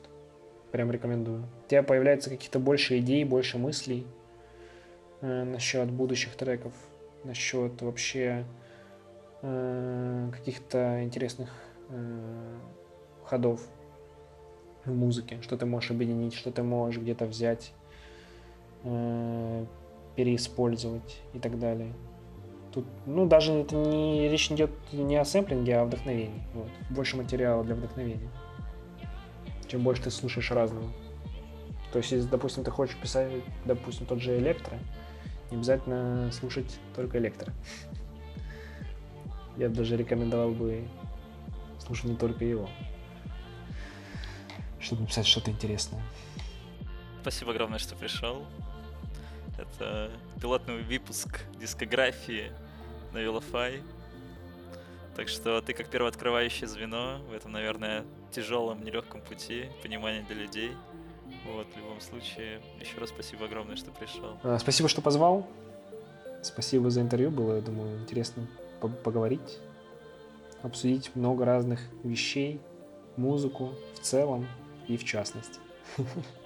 [0.72, 1.48] Прям рекомендую.
[1.66, 4.06] У тебя появляются какие-то больше идей, больше мыслей
[5.22, 6.74] э, насчет будущих треков,
[7.24, 8.46] насчет вообще
[9.42, 11.50] э, каких-то интересных
[11.90, 12.60] э,
[13.24, 13.62] ходов
[14.86, 17.74] в музыке, что ты можешь объединить, что ты можешь где-то взять,
[18.84, 19.66] э,
[20.16, 21.94] переиспользовать и так далее.
[22.74, 26.44] Тут, ну, даже это не, речь идет не о сэмплинге, а о вдохновении.
[26.54, 26.70] Вот.
[26.90, 28.30] Больше материала для вдохновения.
[29.68, 30.88] Чем больше ты слушаешь разного.
[31.92, 33.32] То есть, если, допустим, ты хочешь писать,
[33.66, 34.78] допустим, тот же электро,
[35.50, 37.52] не обязательно слушать только электро.
[39.58, 40.88] Я бы даже рекомендовал бы
[41.80, 42.70] слушать не только его.
[44.80, 46.02] Чтобы написать что-то интересное.
[47.22, 48.46] Спасибо огромное, что пришел.
[49.60, 52.52] Это пилотный выпуск дискографии
[53.14, 53.82] на Велофай.
[55.16, 60.72] Так что ты как первооткрывающее звено в этом, наверное, тяжелом, нелегком пути, понимания для людей.
[61.46, 64.38] Вот, в любом случае, еще раз спасибо огромное, что пришел.
[64.44, 65.48] А, Спасибо, что позвал.
[66.42, 67.32] Спасибо за интервью.
[67.32, 68.48] Было, я думаю, интересно
[68.80, 69.60] по- поговорить,
[70.62, 72.62] обсудить много разных вещей,
[73.18, 74.48] музыку в целом
[74.88, 75.60] и в частности.